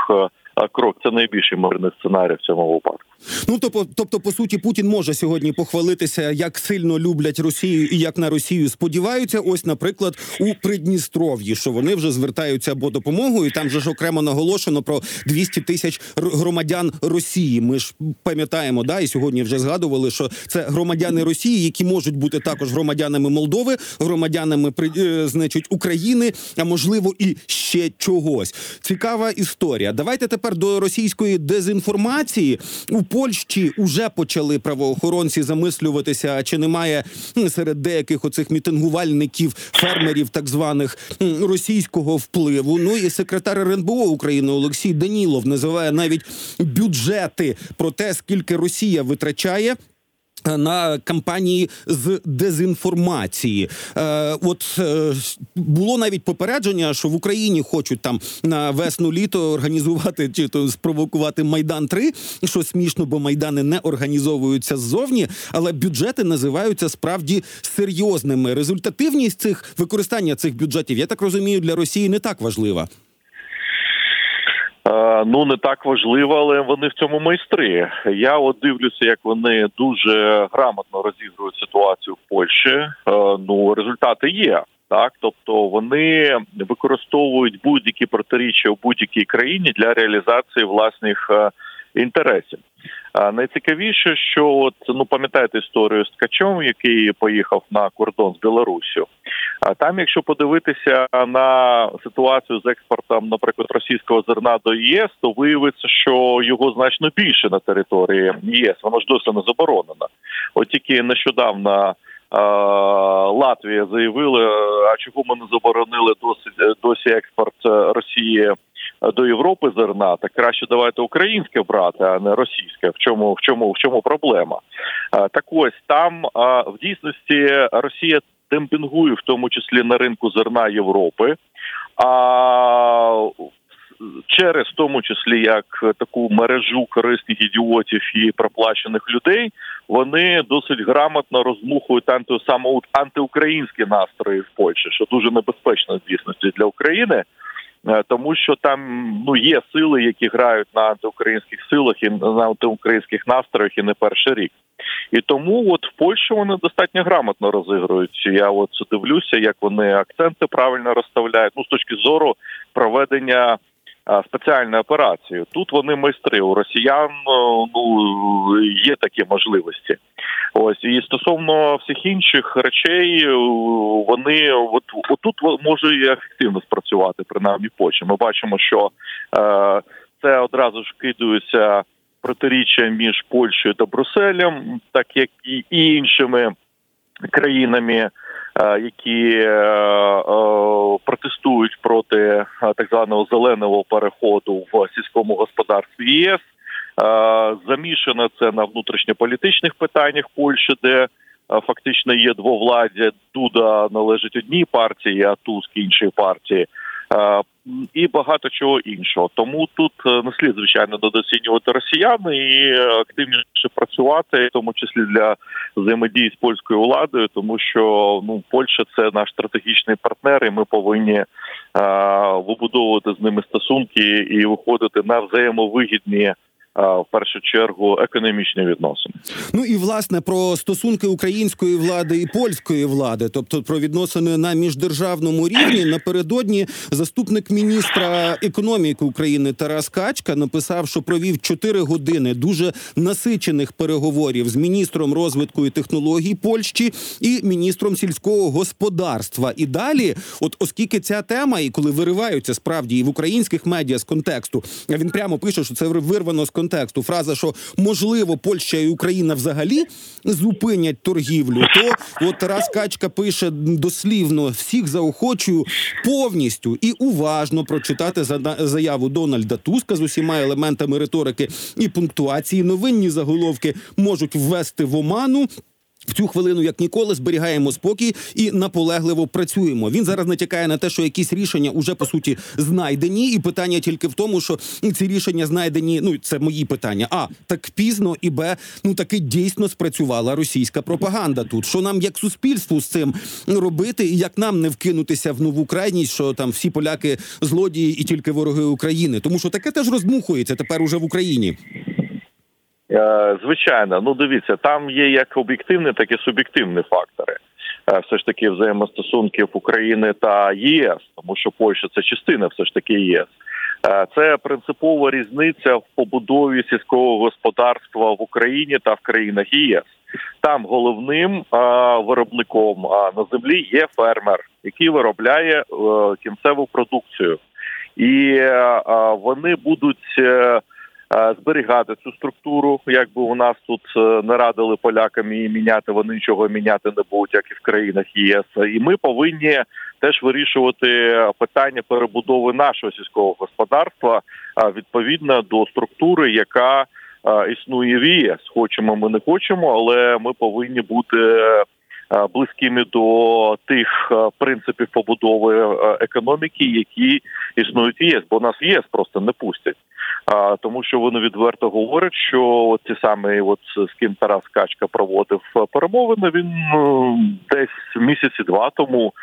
е, 0.10 0.27
крок. 0.71 0.95
Це 1.04 1.12
найбільший 1.12 1.57
мирний 1.57 1.92
сценарій 2.00 2.33
в 2.33 2.42
цьому 2.42 2.74
випадку. 2.74 3.04
Ну 3.48 3.57
тобто, 3.62 3.86
тобто, 3.95 4.19
по 4.19 4.31
суті, 4.31 4.57
Путін 4.57 4.88
може 4.88 5.13
сьогодні 5.13 5.51
похвалитися, 5.51 6.31
як 6.31 6.57
сильно 6.57 7.00
люблять 7.00 7.39
Росію 7.39 7.86
і 7.88 7.98
як 7.98 8.18
на 8.18 8.30
Росію 8.30 8.69
сподіваються. 8.69 9.39
Ось, 9.39 9.65
наприклад, 9.65 10.18
у 10.39 10.54
Придністров'ї, 10.62 11.56
що 11.56 11.71
вони 11.71 11.95
вже 11.95 12.12
звертаються 12.12 12.71
або 12.71 12.89
допомогою. 12.89 13.51
Там 13.51 13.69
же 13.69 13.80
ж 13.80 13.89
окремо 13.89 14.21
наголошено 14.21 14.83
про 14.83 15.01
200 15.25 15.62
тисяч 15.62 16.01
громадян 16.15 16.92
Росії. 17.01 17.62
Ми 17.62 17.80
ж 17.80 17.94
пам'ятаємо, 18.24 18.83
да, 18.83 19.00
і 19.00 19.07
сьогодні 19.07 19.44
вже 19.44 19.60
згадували, 19.60 20.12
що 20.12 20.30
це 20.48 20.62
громадяни 20.62 21.24
Росії, 21.24 21.63
які 21.63 21.86
можуть 21.86 22.18
бути 22.18 22.39
також 22.39 22.71
громадянами 22.71 23.30
Молдови, 23.30 23.77
громадянами 24.00 24.74
е, 24.98 25.27
значить 25.27 25.68
України, 25.69 26.33
а 26.57 26.63
можливо 26.63 27.13
і 27.19 27.38
ще 27.45 27.89
чогось. 27.98 28.56
Цікава 28.81 29.31
історія. 29.31 29.94
Давайте 29.94 30.27
тепер 30.27 30.47
до 30.56 30.80
російської 30.80 31.38
дезінформації 31.38 32.60
у 32.92 33.04
Польщі 33.04 33.72
вже 33.78 34.10
почали 34.10 34.60
правоохоронці 34.60 35.44
замислюватися, 35.44 36.44
чи 36.44 36.58
немає 36.58 37.04
серед 37.50 37.82
деяких 37.82 38.26
оцих 38.26 38.52
мітингувальників, 38.52 39.56
фермерів, 39.72 40.30
так 40.30 40.48
званих 40.48 40.98
російського 41.42 42.18
впливу. 42.18 42.78
Ну 42.80 42.98
і 42.98 43.10
секретар 43.10 43.60
РНБО 43.60 43.94
України 43.94 44.52
Олексій 44.52 44.94
Данілов 44.94 45.48
називає 45.48 45.92
навіть 45.92 46.22
бюджети 46.60 47.56
про 47.78 47.92
те, 47.92 48.14
скільки 48.14 48.56
Росія 48.56 49.04
витрачає. 49.04 49.76
На 50.58 51.00
кампанії 51.00 51.70
з 51.88 52.22
дезінформації, 52.26 53.70
е, 53.98 54.34
от 54.42 54.76
е, 54.80 55.14
було 55.56 55.98
навіть 55.98 56.24
попередження, 56.24 56.94
що 56.94 57.10
в 57.10 57.16
Україні 57.16 57.62
хочуть 57.62 58.00
там 58.00 58.20
на 58.44 58.72
весну 58.72 59.14
літо 59.14 59.52
організувати 59.52 60.30
чи 60.30 60.48
то 60.48 60.70
спровокувати 60.70 61.44
майдан 61.44 61.88
3 61.88 62.12
що 62.44 62.64
смішно, 62.64 63.06
бо 63.06 63.20
майдани 63.20 63.64
не 63.64 63.80
організовуються 63.80 64.78
ззовні, 64.78 65.28
але 65.52 65.72
бюджети 65.72 66.24
називаються 66.24 66.90
справді 66.90 67.44
серйозними. 67.62 68.54
Результативність 68.54 69.42
цих 69.42 69.64
використання 69.78 70.36
цих 70.36 70.56
бюджетів, 70.56 70.98
я 70.98 71.06
так 71.06 71.22
розумію, 71.22 71.60
для 71.60 71.76
Росії 71.76 72.10
не 72.10 72.20
так 72.20 72.42
важлива. 72.42 72.88
Е, 74.88 75.24
Ну 75.25 75.45
не 75.45 75.57
так 75.57 75.86
важливо, 75.86 76.36
але 76.36 76.62
вони 76.62 76.88
в 76.88 76.94
цьому 76.94 77.19
майстри. 77.19 77.92
Я 78.06 78.38
от 78.38 78.57
дивлюся, 78.62 79.06
як 79.06 79.19
вони 79.24 79.68
дуже 79.78 80.48
грамотно 80.51 81.01
розігрують 81.01 81.56
ситуацію 81.56 82.13
в 82.13 82.30
Польщі. 82.30 82.69
Е, 82.69 82.92
Ну 83.48 83.74
результати 83.74 84.30
є. 84.30 84.63
Так, 84.89 85.13
тобто 85.22 85.68
вони 85.68 86.38
використовують 86.69 87.60
будь-які 87.63 88.06
протиріччя 88.06 88.69
у 88.69 88.78
будь-якій 88.84 89.25
країні 89.25 89.72
для 89.75 89.94
реалізації 89.94 90.66
власних 90.66 91.28
е, 91.31 91.51
інтересів. 91.95 92.60
Найцікавіше, 93.34 94.16
що 94.16 94.48
от 94.50 94.74
ну 94.88 95.06
пам'ятаєте 95.06 95.57
історію 95.57 96.06
з 96.06 96.10
Ткачом, 96.10 96.63
який 96.63 97.12
поїхав 97.12 97.63
на 97.72 97.89
кордон 97.89 98.34
з 98.34 98.39
Білоруссю. 98.39 99.07
А 99.62 99.74
там, 99.74 100.00
якщо 100.00 100.21
подивитися 100.21 101.07
на 101.27 101.89
ситуацію 102.04 102.59
з 102.59 102.65
експортом, 102.65 103.27
наприклад, 103.30 103.68
російського 103.71 104.24
зерна 104.27 104.59
до 104.65 104.74
ЄС, 104.74 105.09
то 105.21 105.31
виявиться, 105.31 105.88
що 105.88 106.39
його 106.44 106.71
значно 106.71 107.10
більше 107.15 107.50
на 107.50 107.60
території 107.60 108.34
ЄС. 108.43 108.75
Воно 108.84 109.00
ж 109.00 109.05
досі 109.10 109.32
не 109.32 109.41
заборонено. 109.48 110.08
От 110.55 110.67
тільки 110.70 111.03
нещодавно. 111.03 111.96
е, 112.32 112.41
Латвія 113.32 113.86
заявила, 113.91 114.46
а 114.93 114.98
чого 114.98 115.24
ми 115.25 115.36
не 115.36 115.46
заборонили 115.51 116.13
досі 116.22 116.75
досі 116.84 117.10
експорт 117.10 117.53
е, 117.65 117.93
Росії 117.93 118.51
до 119.15 119.27
Європи 119.27 119.72
зерна, 119.77 120.17
так 120.17 120.32
краще 120.32 120.65
давайте 120.70 121.01
українське 121.01 121.62
брати, 121.62 122.03
а 122.03 122.20
не 122.20 122.36
російське. 122.36 122.89
В 122.89 122.98
чому 122.98 123.34
в 123.34 123.41
чому 123.41 123.72
в 123.72 123.77
чому 123.77 124.01
проблема? 124.01 124.60
Е, 125.17 125.27
Так 125.32 125.43
ось 125.51 125.82
там 125.88 126.25
е, 126.25 126.29
в 126.67 126.77
дійсності 126.82 127.67
Росія 127.72 128.20
демпінгує, 128.51 129.13
в 129.13 129.22
тому 129.25 129.50
числі 129.50 129.84
на 129.84 129.98
ринку 129.98 130.30
зерна 130.30 130.68
Європи. 130.68 131.36
А 132.06 133.30
через 134.27 134.68
в 134.68 134.75
тому 134.75 135.01
числі 135.01 135.44
як 135.44 135.66
таку 135.98 136.30
мережу 136.32 136.86
корисних 136.89 137.42
ідіотів 137.42 138.01
і 138.16 138.32
проплачених 138.32 139.01
людей, 139.10 139.51
вони 139.88 140.42
досить 140.50 140.88
грамотно 140.88 141.44
розмухують 141.44 142.10
анти, 142.10 142.38
саме 142.48 142.80
антиукраїнські 142.92 143.86
настрої 143.86 144.42
в 144.42 144.50
Польщі, 144.56 144.89
що 144.92 145.06
дуже 145.12 145.32
небезпечно 145.32 145.98
в 145.98 146.10
дійсності 146.10 146.51
для 146.58 146.66
України. 146.66 147.24
Е, 147.89 148.03
Тому 148.08 148.36
що 148.36 148.56
там 148.62 149.10
ну 149.27 149.36
є 149.36 149.62
сили, 149.74 150.03
які 150.03 150.27
грають 150.27 150.67
на 150.75 150.82
антиукраїнських 150.82 151.60
силах 151.70 152.03
і 152.03 152.10
на 152.10 152.48
антиукраїнських 152.48 153.27
настроях 153.27 153.77
і 153.77 153.84
не 153.84 153.94
перший 153.94 154.34
рік. 154.34 154.51
І 155.12 155.22
тому 155.22 155.74
от 155.74 155.86
в 155.86 155.98
Польщі 155.98 156.34
вони 156.34 156.58
достатньо 156.62 157.03
грамотно 157.03 157.51
розігрують. 157.51 158.25
Я 158.25 158.50
от 158.50 158.70
дивлюся, 158.91 159.38
як 159.38 159.56
вони 159.62 159.94
акценти 159.94 160.46
правильно 160.50 160.94
розставляють. 160.94 161.53
Ну 161.58 161.63
з 161.63 161.67
точки 161.67 161.96
зору 161.96 162.36
проведення 162.74 163.58
а, 164.08 164.24
спеціальної 164.24 164.82
операції. 164.82 165.44
Тут 165.54 165.72
вони 165.72 165.96
майстри. 165.96 166.42
У 166.42 166.54
росіян 166.54 167.10
ну 167.76 168.62
є 168.86 168.96
такі 169.00 169.24
можливості. 169.30 169.98
Ось 170.54 170.84
і 170.84 171.02
стосовно 171.02 171.76
всіх 171.76 172.06
інших 172.06 172.56
речей, 172.56 173.28
вони 174.08 174.52
от 174.52 174.84
отут 175.10 175.36
може 175.64 175.96
і 175.96 176.12
ефективно 176.12 176.62
спрацювати, 176.62 177.24
принаймні 177.28 177.68
Польщі. 177.78 178.06
Ми 178.06 178.16
бачимо, 178.16 178.58
що 178.60 178.90
е, 179.38 179.82
це 180.22 180.40
одразу 180.40 180.84
ж 180.84 180.94
кидаються 180.98 181.84
протиріччя 182.22 182.82
між 182.82 183.22
Польщею 183.30 183.74
та 183.74 183.86
Брюсселем, 183.86 184.82
так 184.92 185.08
як 185.16 185.30
і 185.44 185.64
іншими 185.70 186.52
країнами. 187.31 188.09
які 188.81 189.47
протестують 191.05 191.77
проти 191.81 192.45
так 192.77 192.88
званого 192.89 193.27
зеленого 193.31 193.83
переходу 193.83 194.65
в 194.74 194.88
сільському 194.95 195.36
господарстві 195.36 196.12
ЄС. 196.12 196.41
Замішано 197.67 198.29
це 198.39 198.51
на 198.51 198.63
внутрішньополітичних 198.63 199.74
питаннях 199.74 200.25
Польщі, 200.36 200.74
де 200.83 201.07
фактично 201.67 202.13
є 202.13 202.33
двовладдя. 202.33 203.12
Дуда 203.33 203.88
належить 203.91 204.36
одній 204.36 204.65
партії, 204.65 205.24
а 205.24 205.36
Туск 205.43 205.69
іншій 205.75 206.09
партії. 206.15 206.67
І 207.94 208.08
багато 208.08 208.50
чого 208.50 208.80
іншого, 208.80 209.30
тому 209.34 209.68
тут 209.74 209.92
е, 210.06 210.22
не 210.24 210.32
слід 210.32 210.56
звичайно 210.56 211.00
недооцінювати 211.04 211.72
росіян 211.72 212.34
і 212.34 212.74
активніше 212.74 213.68
працювати, 213.76 214.48
в 214.48 214.50
тому 214.54 214.74
числі 214.74 215.02
для 215.02 215.36
взаємодії 215.78 216.30
з 216.30 216.36
польською 216.36 216.82
владою, 216.82 217.28
тому 217.28 217.60
що 217.60 217.82
ну 218.24 218.44
Польща 218.50 218.84
це 218.96 219.10
наш 219.14 219.30
стратегічний 219.30 219.96
партнер, 220.02 220.46
і 220.46 220.52
ми 220.52 220.66
повинні 220.66 221.24
а, 221.74 222.38
вибудовувати 222.38 223.14
з 223.20 223.24
ними 223.24 223.44
стосунки 223.50 224.18
і 224.18 224.46
виходити 224.46 225.02
на 225.06 225.20
взаємовигідні 225.20 226.34
в 226.77 227.05
першу 227.12 227.39
чергу 227.41 227.98
економічні 228.00 228.65
відносини. 228.65 229.15
Ну 229.53 229.65
і 229.65 229.75
власне 229.75 230.22
про 230.22 230.57
стосунки 230.57 231.07
української 231.07 231.75
влади 231.75 232.22
і 232.22 232.27
польської 232.27 232.86
влади, 232.86 233.29
тобто 233.29 233.63
про 233.63 233.79
відносини 233.79 234.38
на 234.38 234.53
міждержавному 234.53 235.48
рівні, 235.48 235.86
напередодні 235.86 236.67
заступник 236.91 237.51
міністра 237.51 238.38
економіки 238.41 239.05
України 239.05 239.53
Тарас 239.53 239.89
Качка 239.89 240.36
написав, 240.36 240.88
що 240.88 241.01
провів 241.01 241.39
4 241.39 241.79
години 241.79 242.34
дуже 242.34 242.74
насичених 242.96 243.72
переговорів 243.72 244.50
з 244.50 244.55
міністром 244.55 245.13
розвитку 245.13 245.65
і 245.65 245.69
технологій 245.69 246.36
Польщі 246.36 246.93
і 247.22 247.39
міністром 247.43 247.96
сільського 247.96 248.51
господарства. 248.51 249.53
І 249.55 249.65
далі, 249.65 250.15
от 250.41 250.55
оскільки 250.60 251.00
ця 251.00 251.22
тема, 251.22 251.60
і 251.60 251.69
коли 251.69 251.91
вириваються 251.91 252.53
справді 252.53 252.98
і 252.98 253.03
в 253.03 253.10
українських 253.10 253.65
медіа 253.65 253.98
з 253.98 254.03
контексту, 254.03 254.63
він 254.89 255.10
прямо 255.10 255.38
пише, 255.38 255.63
що 255.63 255.75
це 255.75 255.88
вирвано 255.88 256.46
з 256.46 256.50
контексту 256.50 256.66
контексту 256.67 257.03
фраза, 257.03 257.36
що 257.36 257.53
можливо 257.77 258.38
Польща 258.38 258.77
і 258.77 258.88
Україна 258.88 259.33
взагалі 259.33 259.83
зупинять 260.25 261.01
торгівлю, 261.01 261.62
то 261.75 261.91
от 262.27 262.39
Тарас 262.39 262.69
Качка 262.74 263.09
пише 263.09 263.50
дослівно 263.51 264.47
всіх 264.47 264.88
заохочую 264.88 265.65
повністю 266.05 266.77
і 266.81 266.91
уважно 266.91 267.63
прочитати 267.63 268.24
заяву 268.59 269.09
Дональда 269.09 269.57
Туска 269.57 269.95
з 269.95 270.01
усіма 270.01 270.39
елементами 270.39 271.00
риторики 271.00 271.47
і 271.77 271.89
пунктуації. 271.89 272.63
Новинні 272.63 273.09
заголовки 273.09 273.75
можуть 273.97 274.36
ввести 274.36 274.86
в 274.86 274.95
оману. 274.95 275.47
В 276.08 276.14
цю 276.14 276.28
хвилину, 276.28 276.62
як 276.62 276.80
ніколи, 276.80 277.16
зберігаємо 277.16 277.72
спокій 277.72 278.16
і 278.36 278.52
наполегливо 278.52 279.28
працюємо. 279.28 279.90
Він 279.90 280.06
зараз 280.06 280.28
натякає 280.28 280.68
на 280.68 280.78
те, 280.78 280.90
що 280.90 281.02
якісь 281.02 281.34
рішення 281.34 281.72
уже 281.72 281.96
по 281.96 282.06
суті 282.06 282.38
знайдені, 282.58 283.32
і 283.32 283.40
питання 283.40 283.80
тільки 283.80 284.08
в 284.08 284.14
тому, 284.14 284.42
що 284.42 284.60
ці 284.96 285.08
рішення 285.08 285.48
знайдені. 285.48 286.02
Ну 286.04 286.18
це 286.18 286.40
мої 286.40 286.66
питання. 286.66 287.08
А 287.10 287.28
так 287.46 287.70
пізно 287.76 288.16
і 288.22 288.30
б, 288.30 288.58
ну 288.84 288.94
таки 288.94 289.20
дійсно 289.20 289.70
спрацювала 289.70 290.36
російська 290.36 290.82
пропаганда. 290.82 291.44
Тут 291.44 291.66
що 291.66 291.82
нам 291.82 292.02
як 292.02 292.18
суспільству 292.18 292.82
з 292.82 292.86
цим 292.86 293.14
робити, 293.48 294.06
і 294.06 294.18
як 294.18 294.38
нам 294.38 294.62
не 294.62 294.70
вкинутися 294.70 295.34
в 295.34 295.42
нову 295.42 295.66
крайність, 295.66 296.14
що 296.14 296.34
там 296.34 296.50
всі 296.50 296.70
поляки 296.70 297.18
злодії 297.42 298.02
і 298.02 298.04
тільки 298.04 298.32
вороги 298.32 298.64
України, 298.64 299.20
тому 299.20 299.40
що 299.40 299.50
таке 299.50 299.72
теж 299.72 299.90
розмухується 299.90 300.56
тепер 300.56 300.82
уже 300.82 300.98
в 300.98 301.04
Україні. 301.04 301.58
Е, 302.91 303.38
звичайно, 303.44 304.01
ну 304.01 304.13
дивіться, 304.13 304.56
там 304.56 304.89
є 304.89 305.10
як 305.10 305.38
об'єктивні, 305.38 305.94
так 305.94 306.12
і 306.12 306.17
суб'єктивні 306.17 306.82
фактори. 306.89 307.36
Е, 307.91 308.00
все 308.00 308.17
ж 308.17 308.25
таки 308.25 308.50
взаємостосунків 308.50 309.50
України 309.53 310.13
та 310.13 310.53
ЄС, 310.53 310.98
тому 311.15 311.36
що 311.36 311.51
Польща 311.51 311.88
це 311.96 312.01
частина, 312.01 312.48
все 312.48 312.65
ж 312.65 312.74
таки 312.74 312.94
ЄС. 312.94 313.27
Е, 313.89 314.06
це 314.15 314.38
принципова 314.38 315.12
різниця 315.12 315.75
в 315.75 315.84
побудові 315.96 316.63
сільського 316.70 317.20
господарства 317.20 318.12
в 318.12 318.22
Україні 318.22 318.77
та 318.84 318.94
в 318.94 319.00
країнах 319.01 319.53
ЄС. 319.53 319.84
Там 320.41 320.65
головним 320.65 321.46
виробником 322.06 322.82
на 323.17 323.25
землі 323.32 323.70
є 323.72 323.88
фермер, 323.96 324.39
який 324.63 324.89
виробляє 324.89 325.63
кінцеву 326.24 326.67
продукцію, 326.72 327.39
і 327.96 328.41
вони 329.22 329.56
будуть. 329.56 330.20
Е, 331.16 331.36
зберігати 331.42 331.94
цю 332.04 332.12
структуру. 332.12 332.80
Якби 332.88 333.22
у 333.22 333.36
нас 333.36 333.56
тут 333.68 333.82
е, 333.98 334.22
не 334.24 334.38
радили 334.38 334.76
полякам 334.82 335.34
її 335.34 335.50
міняти, 335.50 335.92
вони 335.92 336.14
нічого 336.14 336.48
міняти 336.48 336.90
не 336.98 337.04
будуть, 337.12 337.34
як 337.34 337.52
і 337.52 337.54
в 337.54 337.60
країнах 337.62 338.06
ЄС. 338.16 338.46
І 338.76 338.80
ми 338.80 338.98
повинні 338.98 339.64
теж 340.00 340.24
вирішувати 340.24 341.18
питання 341.40 341.82
перебудови 341.88 342.54
нашого 342.54 342.92
сільського 342.92 343.36
господарства 343.40 344.22
відповідно 344.76 345.42
до 345.42 345.66
структури, 345.66 346.32
яка 346.32 346.86
існує 347.52 348.00
в 348.00 348.04
ЄС. 348.04 348.40
Хочемо, 348.54 348.96
ми 348.96 349.10
не 349.10 349.20
хочемо, 349.26 349.74
але 349.74 350.18
ми 350.18 350.34
повинні 350.34 350.82
бути. 350.82 351.18
Близькими 352.34 352.86
до 352.92 353.58
тих 353.66 354.12
принципів 354.38 354.88
побудови 354.92 355.78
економіки, 356.00 356.66
які 356.66 357.22
існують 357.56 358.02
в 358.02 358.04
ЄС, 358.04 358.24
бо 358.32 358.40
нас 358.40 358.56
в 358.62 358.64
ЄС 358.64 358.84
просто 358.92 359.22
не 359.22 359.32
пустять 359.32 359.76
а 360.27 360.55
тому, 360.62 360.84
що 360.84 361.00
вони 361.00 361.19
відверто 361.19 361.69
говорять, 361.69 362.13
що 362.13 362.43
от 362.46 362.81
ці 362.88 362.96
самі, 363.01 363.41
от 363.41 363.60
з 363.89 363.93
ким 364.00 364.15
Тарас 364.19 364.43
Качка 364.51 364.88
проводив 364.88 365.41
перемовини, 365.72 366.29
він 366.29 366.53
ну, 366.74 367.17
десь 367.50 368.01
місяці 368.01 368.43
два 368.48 368.69
тому 368.69 369.13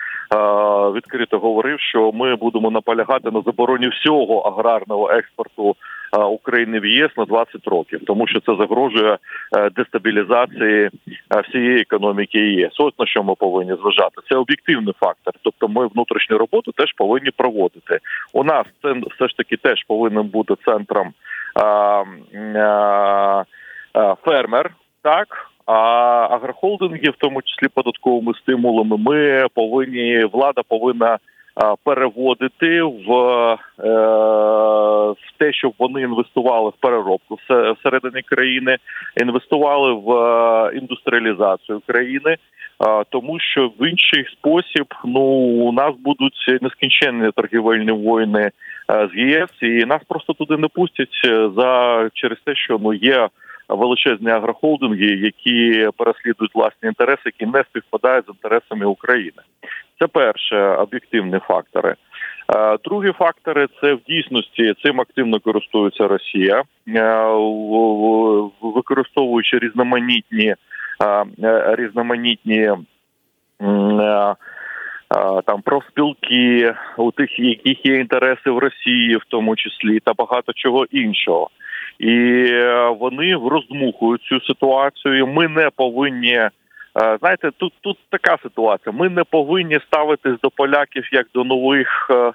відкрито 0.94 1.38
говорив, 1.38 1.80
що 1.80 2.12
ми 2.12 2.36
будемо 2.36 2.70
наполягати 2.70 3.30
на 3.30 3.40
забороні 3.40 3.88
всього 3.88 4.38
аграрного 4.38 5.10
експорту 5.10 5.76
України 6.22 6.80
в 6.80 6.86
ЄС 6.86 7.10
на 7.16 7.24
20 7.24 7.66
років, 7.66 8.00
тому 8.06 8.26
що 8.26 8.40
це 8.40 8.56
загрожує 8.58 9.18
е, 9.56 9.70
дестабілізації 9.70 10.84
е, 10.84 10.90
всієї 11.48 11.80
економіки 11.80 12.38
ЄС. 12.38 12.72
Ось 12.78 12.98
на 12.98 13.06
що 13.06 13.22
ми 13.22 13.34
повинні 13.34 13.74
зважати. 13.74 14.14
Це 14.28 14.36
об'єктивний 14.36 14.94
фактор. 15.00 15.34
Тобто, 15.42 15.68
ми 15.68 15.86
внутрішню 15.86 16.38
роботу 16.38 16.72
теж 16.72 16.92
повинні 16.92 17.30
проводити. 17.30 17.98
У 18.32 18.44
нас 18.44 18.66
це 18.82 18.92
все 18.92 19.28
ж 19.28 19.36
таки 19.36 19.56
теж 19.56 19.84
повинен 19.84 20.26
бути 20.26 20.54
центром 20.64 21.12
фермер, 24.24 24.70
так. 25.02 25.53
А 25.66 25.72
агрохолдинги, 26.30 27.10
в 27.10 27.16
тому 27.18 27.42
числі 27.42 27.68
податковими 27.68 28.32
стимулами, 28.34 28.96
ми 28.96 29.46
повинні 29.54 30.24
влада 30.24 30.62
повинна 30.68 31.18
переводити 31.84 32.82
в 32.82 33.12
е, 33.12 33.90
в 35.12 35.38
те, 35.38 35.52
щоб 35.52 35.72
вони 35.78 36.00
інвестували 36.00 36.70
в 36.70 36.80
переробку 36.80 37.38
всередині 37.78 38.22
країни, 38.22 38.76
інвестували 39.16 39.92
в 39.92 40.12
е, 40.12 40.76
індустріалізацію 40.76 41.82
країни. 41.86 42.36
Тому 43.10 43.40
що 43.40 43.70
в 43.78 43.88
інший 43.88 44.26
спосіб 44.32 44.86
ну 45.04 45.20
у 45.20 45.72
нас 45.72 45.90
будуть 45.98 46.62
нескінченні 46.62 47.30
торгівельні 47.36 47.92
воїни 47.92 48.40
е, 48.40 49.08
з 49.14 49.18
ЄС, 49.18 49.50
і 49.62 49.84
нас 49.84 50.02
просто 50.08 50.32
туди 50.32 50.56
не 50.56 50.68
пустять 50.68 51.20
за 51.56 52.10
через 52.14 52.38
те, 52.44 52.54
що 52.54 52.78
ну 52.82 52.94
є 52.94 53.28
величезні 53.68 54.30
агрохолдинги, 54.30 55.06
які 55.06 55.88
переслідують 55.96 56.54
власні 56.54 56.88
інтереси, 56.88 57.22
які 57.24 57.46
не 57.46 57.64
співпадають 57.70 58.26
з 58.26 58.28
інтересами 58.28 58.86
України. 58.86 59.42
Це 59.98 60.06
перше 60.06 60.66
об'єктивні 60.66 61.38
фактори. 61.38 61.94
Е, 62.56 62.78
другі 62.84 63.12
фактори 63.12 63.66
це 63.80 63.94
в 63.94 64.00
дійсності 64.08 64.74
цим 64.82 65.00
активно 65.00 65.40
користується 65.40 66.08
Росія, 66.08 66.62
е, 66.88 67.24
використовуючи 68.60 69.58
різноманітні 69.58 70.54
е, 71.44 71.76
різноманітні 71.78 72.70
там 75.46 75.62
профспілки, 75.64 76.74
у 76.96 77.10
тих, 77.10 77.38
яких 77.38 77.86
є 77.86 77.94
інтереси 77.94 78.50
в 78.50 78.58
Росії, 78.58 79.16
в 79.16 79.24
тому 79.28 79.56
числі, 79.56 80.00
та 80.00 80.12
багато 80.14 80.52
чого 80.52 80.84
іншого, 80.84 81.50
і 81.98 82.44
вони 82.98 83.34
роздмухують 83.34 84.22
цю 84.22 84.40
ситуацію. 84.40 85.26
Ми 85.26 85.48
не 85.48 85.70
повинні. 85.76 86.50
Е, 87.02 87.16
знаєте, 87.20 87.50
тут 87.56 87.72
тут 87.80 87.98
така 88.10 88.36
ситуація. 88.42 88.92
Ми 88.92 89.08
не 89.08 89.24
повинні 89.24 89.80
ставитись 89.86 90.40
до 90.42 90.50
поляків 90.50 91.08
як 91.12 91.26
до 91.34 91.44
нових 91.44 92.06
е, 92.10 92.14
е, 92.14 92.32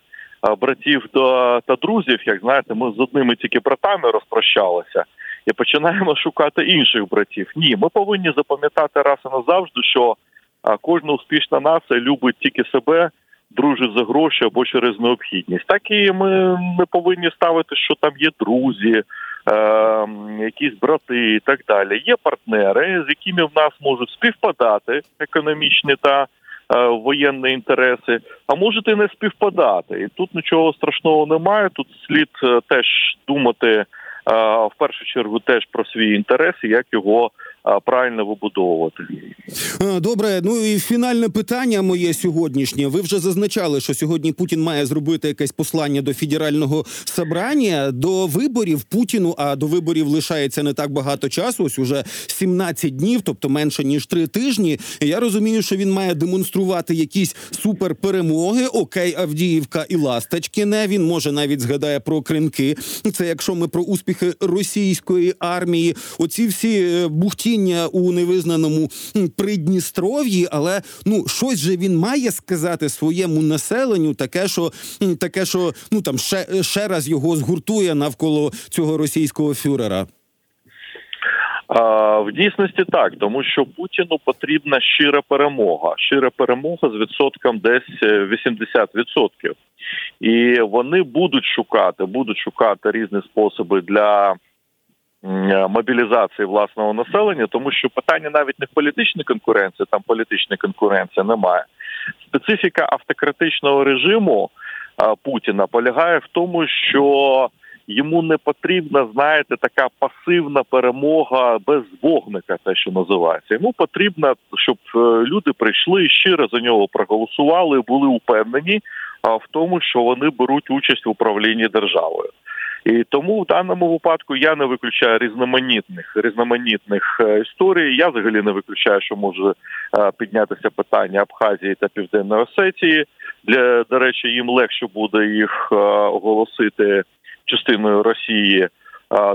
братів 0.61 1.07
та 1.13 1.75
друзів. 1.81 2.19
Як 2.25 2.39
знаєте, 2.39 2.73
ми 2.73 2.91
з 2.91 2.99
одними 2.99 3.35
тільки 3.35 3.59
братами 3.59 4.11
розпрощалися 4.11 5.03
і 5.45 5.53
починаємо 5.53 6.15
шукати 6.15 6.63
інших 6.63 7.09
братів. 7.09 7.51
Ні, 7.55 7.75
ми 7.75 7.89
повинні 7.89 8.33
запам'ятати 8.37 9.01
раз 9.01 9.17
і 9.25 9.29
назавжди, 9.29 9.83
що 9.83 10.15
кожна 10.81 11.13
успішна 11.13 11.59
нація 11.59 11.99
любить 11.99 12.35
тільки 12.39 12.63
себе. 12.63 13.09
Дружить 13.51 13.97
за 13.97 14.03
гроші 14.03 14.45
або 14.45 14.65
через 14.65 14.99
необхідність, 14.99 15.65
так 15.67 15.91
і 15.91 16.11
ми 16.11 16.29
не 16.79 16.85
повинні 16.91 17.31
ставити, 17.35 17.75
що 17.75 17.95
там 18.01 18.11
є 18.17 18.29
друзі, 18.39 18.91
е, 18.91 19.03
якісь 20.39 20.79
брати 20.82 21.36
і 21.36 21.39
так 21.39 21.60
далі. 21.68 22.03
Є 22.06 22.15
партнери, 22.24 23.03
з 23.03 23.10
якими 23.10 23.44
в 23.46 23.50
нас 23.56 23.72
можуть 23.82 24.10
співпадати 24.10 25.01
економічні 25.20 25.96
та 26.01 26.22
е, 26.22 26.27
воєнні 26.88 27.51
інтереси, 27.51 28.20
а 28.48 28.56
можуть 28.56 28.88
і 28.88 28.96
не 28.96 29.08
співпадати. 29.08 30.01
І 30.01 30.08
тут 30.08 30.36
нічого 30.36 30.74
страшного 30.74 31.25
немає. 31.25 31.70
Тут 31.74 31.88
слід 32.08 32.29
е, 32.44 32.60
теж 32.68 32.86
думати 33.27 33.70
е, 33.70 33.86
в 34.65 34.72
першу 34.77 35.06
чергу 35.06 35.39
теж 35.39 35.65
про 35.72 35.86
свій 35.86 36.15
інтерес 36.15 36.56
і 36.63 36.68
як 36.68 36.86
його 36.91 37.32
правильно 37.85 38.25
вибудовувати. 38.25 39.03
Добре, 39.99 40.41
ну 40.43 40.57
і 40.57 40.79
фінальне 40.79 41.29
питання 41.29 41.81
моє 41.81 42.13
сьогоднішнє. 42.13 42.88
Ви 42.88 43.01
вже 43.01 43.19
зазначали, 43.19 43.81
що 43.81 43.93
сьогодні 43.93 44.31
Путін 44.31 44.61
має 44.61 44.85
зробити 44.85 45.27
якесь 45.27 45.51
послання 45.51 46.01
до 46.01 46.13
федерального 46.13 46.85
собрання 47.05 47.91
до 47.91 48.27
виборів 48.27 48.83
Путіну. 48.83 49.35
А 49.38 49.55
до 49.55 49.67
виборів 49.67 50.07
лишається 50.07 50.63
не 50.63 50.73
так 50.73 50.91
багато 50.91 51.29
часу. 51.29 51.63
Ось 51.63 51.79
уже 51.79 52.03
17 52.27 52.95
днів, 52.95 53.21
тобто 53.21 53.49
менше 53.49 53.83
ніж 53.83 54.05
три 54.05 54.27
тижні. 54.27 54.79
Я 55.01 55.19
розумію, 55.19 55.61
що 55.61 55.75
він 55.75 55.91
має 55.91 56.15
демонструвати 56.15 56.95
якісь 56.95 57.35
суперперемоги. 57.51 58.65
Окей, 58.65 59.15
Авдіївка 59.17 59.85
і 59.89 59.95
Ласточкіне. 59.95 60.88
Він 60.88 61.05
може 61.05 61.31
навіть 61.31 61.59
згадає 61.59 61.99
про 61.99 62.21
кринки. 62.21 62.75
Це 63.13 63.27
якщо 63.27 63.55
ми 63.55 63.67
про 63.67 63.81
успіхи 63.81 64.33
російської 64.39 65.33
армії. 65.39 65.95
Оці 66.17 66.47
всі 66.47 66.81
е, 66.81 67.07
бухтіння 67.59 67.87
у 67.93 68.11
невизнаному 68.11 68.87
Придністров'ї, 69.37 70.47
але 70.51 70.81
ну 71.05 71.27
щось 71.27 71.59
же 71.59 71.77
він 71.77 71.97
має 71.97 72.31
сказати 72.31 72.89
своєму 72.89 73.41
населенню, 73.41 74.13
таке, 74.13 74.47
що 74.47 74.69
таке, 75.21 75.45
що 75.45 75.71
ну 75.91 76.01
там 76.01 76.17
ще, 76.17 76.63
ще 76.63 76.87
раз 76.87 77.09
його 77.09 77.35
згуртує 77.35 77.95
навколо 77.95 78.49
цього 78.69 78.97
російського 78.97 79.53
фюрера. 79.53 80.05
В 82.25 82.31
дійсності 82.31 82.83
так, 82.91 83.13
тому 83.19 83.43
що 83.43 83.65
Путіну 83.65 84.19
потрібна 84.25 84.81
щира 84.81 85.21
перемога. 85.27 85.93
Щира 85.97 86.29
перемога 86.29 86.89
з 86.89 86.95
відсотком 86.95 87.59
десь 87.59 88.03
е, 88.03 88.29
80%. 88.47 89.53
І 90.19 90.61
вони 90.61 91.03
будуть 91.03 91.45
шукати, 91.45 92.05
будуть 92.05 92.37
шукати 92.37 92.91
різні 92.91 93.21
способи 93.25 93.81
для 93.81 94.31
е, 94.31 94.35
мобілізації 95.69 96.45
власного 96.45 96.93
населення, 96.93 97.47
тому 97.47 97.71
що 97.71 97.89
питання 97.89 98.29
навіть 98.29 98.59
не 98.59 98.65
в 98.65 98.73
політичній 98.73 99.23
конкуренції, 99.23 99.85
там 99.91 100.01
політичної 100.07 100.57
конкуренції 100.57 101.25
немає. 101.25 101.63
Специфіка 102.27 102.88
автократичного 102.91 103.83
режиму 103.83 104.49
Путіна 105.23 105.67
полягає 105.67 106.17
в 106.17 106.27
тому, 106.31 106.67
що 106.67 107.49
йому 107.88 108.21
не 108.21 108.38
потрібна, 108.38 109.07
знаєте, 109.13 109.55
така 109.57 109.88
пасивна 109.99 110.63
перемога 110.63 111.57
без 111.67 111.83
вогника, 112.01 112.57
те, 112.63 112.75
що 112.75 112.91
називається. 112.91 113.53
Йому 113.53 113.73
потрібно, 113.73 114.33
щоб 114.57 114.77
е, 114.95 114.99
люди 115.25 115.51
прийшли 115.57 116.09
щиро 116.09 116.47
за 116.51 116.59
нього 116.59 116.88
проголосували, 116.88 117.81
були 117.81 118.07
упевнені 118.07 118.81
в 119.23 119.47
тому, 119.51 119.81
що 119.81 120.01
вони 120.01 120.29
беруть 120.29 120.71
участь 120.71 121.05
в 121.05 121.09
управлінні 121.09 121.67
державою. 121.67 122.29
І 122.86 123.03
тому 123.09 123.41
в 123.41 123.45
даному 123.45 123.91
випадку 123.91 124.36
я 124.36 124.55
не 124.55 124.65
виключаю 124.65 125.17
різноманітних 125.17 126.13
різноманітних 126.15 127.17
е, 127.19 127.39
історій. 127.39 127.95
Я 127.95 128.09
взагалі 128.09 128.41
не 128.41 128.51
виключаю, 128.51 129.01
що 129.01 129.15
може 129.15 129.53
піднятися 130.17 130.69
питання 130.69 131.21
Абхазії 131.21 131.75
та 131.75 131.88
Південної 131.88 132.43
Осетії. 132.43 133.05
Для 133.43 133.83
до 133.83 134.00
речі, 134.00 134.27
їм 134.27 134.50
легше 134.50 134.88
буде 134.93 135.25
їх 135.25 135.69
е, 135.71 135.75
оголосити 135.75 137.03
частиною 137.45 138.03
Росії, 138.03 138.67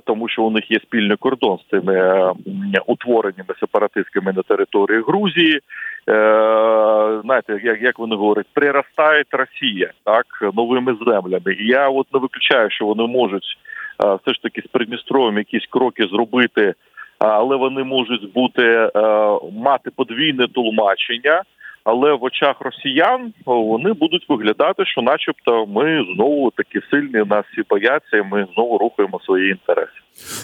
тому 0.05 0.29
що 0.29 0.43
у 0.43 0.51
них 0.51 0.71
є 0.71 0.79
спільний 0.79 1.17
кордон 1.17 1.59
з 1.59 1.71
цими 1.71 1.95
е, 1.95 2.33
утвореннями 2.87 3.55
сепаратистськими 3.61 4.33
на 4.33 4.43
території 4.43 5.03
Грузії. 5.03 5.57
Е, 5.57 5.61
знаєте, 7.25 7.61
як, 7.65 7.83
як 7.83 7.99
вони 7.99 8.17
говорять, 8.17 8.47
приростає 8.53 9.25
Росія 9.31 9.91
так 10.05 10.27
новими 10.55 10.97
землями. 11.07 11.55
І 11.59 11.67
я 11.67 11.89
от 11.89 12.07
не 12.15 12.21
виключаю, 12.21 12.71
що 12.71 12.87
вони 12.87 13.07
можуть 13.07 13.59
е, 14.05 14.19
все 14.23 14.35
ж 14.35 14.43
таки 14.43 14.63
з 14.63 14.67
Придністров'ям 14.67 15.39
якісь 15.39 15.67
кроки 15.71 16.07
зробити, 16.07 16.75
але 17.19 17.57
вони 17.57 17.85
можуть 17.85 18.33
бути 18.33 18.91
мати 19.53 19.91
подвійне 19.97 20.47
тлумачення. 20.49 21.43
Але 21.85 22.13
в 22.15 22.25
очах 22.25 22.57
росіян 22.61 23.33
вони 23.47 23.93
будуть 23.93 24.29
виглядати, 24.29 24.85
що, 24.87 25.03
начебто, 25.03 25.67
ми 25.67 26.05
знову 26.15 26.51
такі 26.51 26.81
сильні, 26.91 27.25
нас 27.27 27.45
всі 27.53 27.63
бояться, 27.71 28.17
і 28.17 28.23
ми 28.23 28.47
знову 28.55 28.79
рухаємо 28.79 29.21
свої 29.25 29.51
інтереси. 29.51 29.93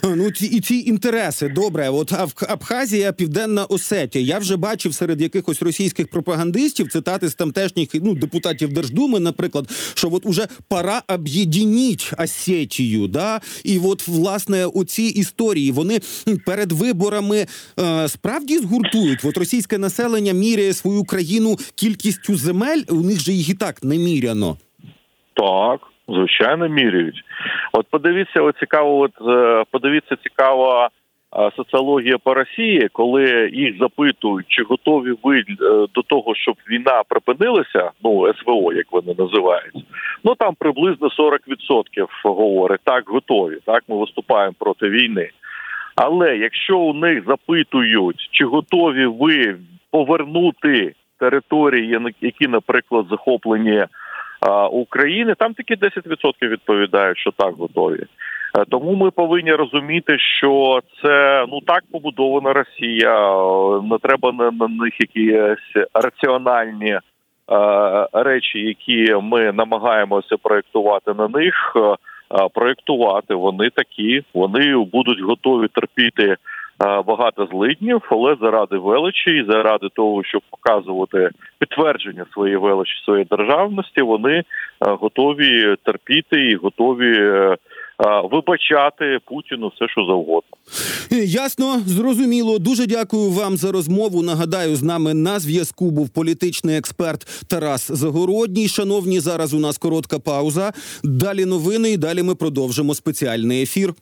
Ну 0.04 0.30
ці 0.30 0.46
і 0.46 0.60
ці 0.60 0.74
інтереси 0.74 1.48
добре. 1.48 1.88
От 1.88 2.12
Абх- 2.12 2.52
Абхазія, 2.52 3.12
Південна 3.12 3.64
Осетія. 3.64 4.24
Я 4.24 4.38
вже 4.38 4.56
бачив 4.56 4.94
серед 4.94 5.20
якихось 5.20 5.62
російських 5.62 6.10
пропагандистів 6.10 6.88
цитати 6.88 7.28
з 7.28 7.34
тамтешніх 7.34 7.88
ну 7.94 8.14
депутатів 8.14 8.72
Держдуми, 8.72 9.20
наприклад, 9.20 9.70
що 9.94 10.08
от 10.12 10.26
уже 10.26 10.46
пора 10.68 11.02
об'єдніть 11.08 12.12
Осетію. 12.18 13.08
Да, 13.08 13.40
і 13.64 13.78
от 13.78 14.08
власне 14.08 14.66
оці 14.66 15.02
історії 15.02 15.72
вони 15.72 16.00
перед 16.46 16.72
виборами 16.72 17.46
е, 17.80 18.08
справді 18.08 18.58
згуртують. 18.58 19.24
От 19.24 19.36
російське 19.36 19.78
населення 19.78 20.32
міряє 20.32 20.72
свою 20.72 21.04
країну 21.04 21.29
кількістю 21.74 22.34
земель. 22.34 22.82
У 22.90 22.94
них 22.94 23.20
же 23.20 23.32
їх 23.32 23.48
і 23.50 23.54
так 23.54 23.82
не 23.82 23.98
міряно. 23.98 24.56
Так, 25.34 25.80
звичайно, 26.08 26.68
міряють. 26.68 27.24
От 27.72 27.86
подивіться, 27.90 28.42
от 28.42 28.56
цікаво, 28.58 28.98
от 28.98 29.12
е, 29.28 29.64
подивіться 29.70 30.16
цікава 30.22 30.86
е, 30.86 31.50
соціологія 31.56 32.18
по 32.18 32.34
Росії, 32.34 32.88
коли 32.92 33.50
їх 33.52 33.78
запитують, 33.78 34.46
чи 34.48 34.62
готові 34.62 35.14
ви 35.22 35.38
е, 35.38 35.44
до 35.94 36.02
того, 36.02 36.34
щоб 36.34 36.54
війна 36.70 37.02
припинилася, 37.08 37.90
ну 38.04 38.34
СВО, 38.34 38.72
як 38.72 38.86
вони 38.92 39.14
називають. 39.18 39.74
Ну 40.24 40.34
там 40.34 40.54
приблизно 40.58 41.08
40% 41.08 41.38
говорить, 42.24 42.80
так 42.84 43.08
готові. 43.08 43.58
Так, 43.64 43.82
ми 43.88 43.96
виступаємо 43.96 44.54
проти 44.58 44.88
війни. 44.88 45.30
Але 45.96 46.36
якщо 46.36 46.78
у 46.78 46.94
них 46.94 47.24
запитують, 47.26 48.28
чи 48.30 48.44
готові 48.44 49.06
ви 49.06 49.56
повернути 49.90 50.94
території, 51.20 51.98
які, 52.20 52.48
наприклад, 52.48 53.06
захоплені 53.10 53.84
України, 54.72 55.34
там 55.38 55.54
тільки 55.54 55.74
10% 55.74 56.32
відповідають, 56.42 57.18
що 57.18 57.30
так 57.30 57.54
готові. 57.54 58.04
Е, 58.58 58.64
Тому 58.70 58.94
ми 58.94 59.10
повинні 59.10 59.52
розуміти, 59.52 60.18
що 60.18 60.80
це 61.02 61.46
ну 61.48 61.60
так 61.66 61.82
побудована 61.92 62.52
Росія. 62.52 63.32
е, 63.38 63.82
Не 63.82 63.98
треба 63.98 64.32
на, 64.32 64.68
них 64.68 65.00
якісь 65.00 65.86
раціональні 65.94 66.90
е, 66.90 67.00
речі, 68.12 68.58
які 68.58 69.14
ми 69.22 69.52
намагаємося 69.52 70.36
проєктувати 70.42 71.14
на 71.14 71.28
них. 71.28 71.72
е, 71.76 71.80
е, 71.80 71.96
Проєктувати 72.54 73.34
вони 73.34 73.70
такі, 73.70 74.22
вони 74.34 74.76
будуть 74.76 75.20
готові 75.20 75.68
терпіти 75.68 76.24
е, 76.24 76.36
багато 76.80 77.48
злиднів, 77.52 78.02
але 78.10 78.36
заради 78.40 78.76
величі 78.76 79.30
і 79.30 79.44
заради 79.48 79.88
того, 79.94 80.24
щоб 80.24 80.42
показувати 80.50 81.30
підтвердження 81.58 82.26
своєї 82.32 82.56
величі, 82.56 82.92
своєї 83.04 83.26
державності, 83.30 84.02
вони 84.02 84.32
е, 84.32 84.44
готові 84.80 85.76
терпіти 85.84 86.36
і 86.36 86.56
готові 86.56 87.16
е, 87.18 87.22
е, 87.22 87.56
вибачати 88.32 89.18
Путіну 89.24 89.72
все, 89.74 89.88
що 89.88 90.04
завгодно. 90.04 90.56
Е, 91.12 91.16
Ясно, 91.24 91.78
зрозуміло. 91.86 92.58
Дуже 92.58 92.86
дякую 92.86 93.30
вам 93.30 93.56
за 93.56 93.72
розмову. 93.72 94.22
Нагадаю, 94.22 94.76
з 94.76 94.82
нами 94.82 95.14
на 95.14 95.38
зв'язку 95.38 95.90
був 95.90 96.08
політичний 96.08 96.76
експерт 96.76 97.44
Тарас 97.50 97.90
Загородній. 97.92 98.68
Шановні, 98.68 99.20
зараз 99.20 99.54
у 99.54 99.58
нас 99.58 99.78
коротка 99.78 100.18
пауза. 100.18 100.72
Далі 101.04 101.44
новини, 101.44 101.90
і 101.90 101.96
далі 101.96 102.22
ми 102.22 102.34
продовжимо 102.34 102.94
спеціальний 102.94 103.62
ефір. 103.62 103.94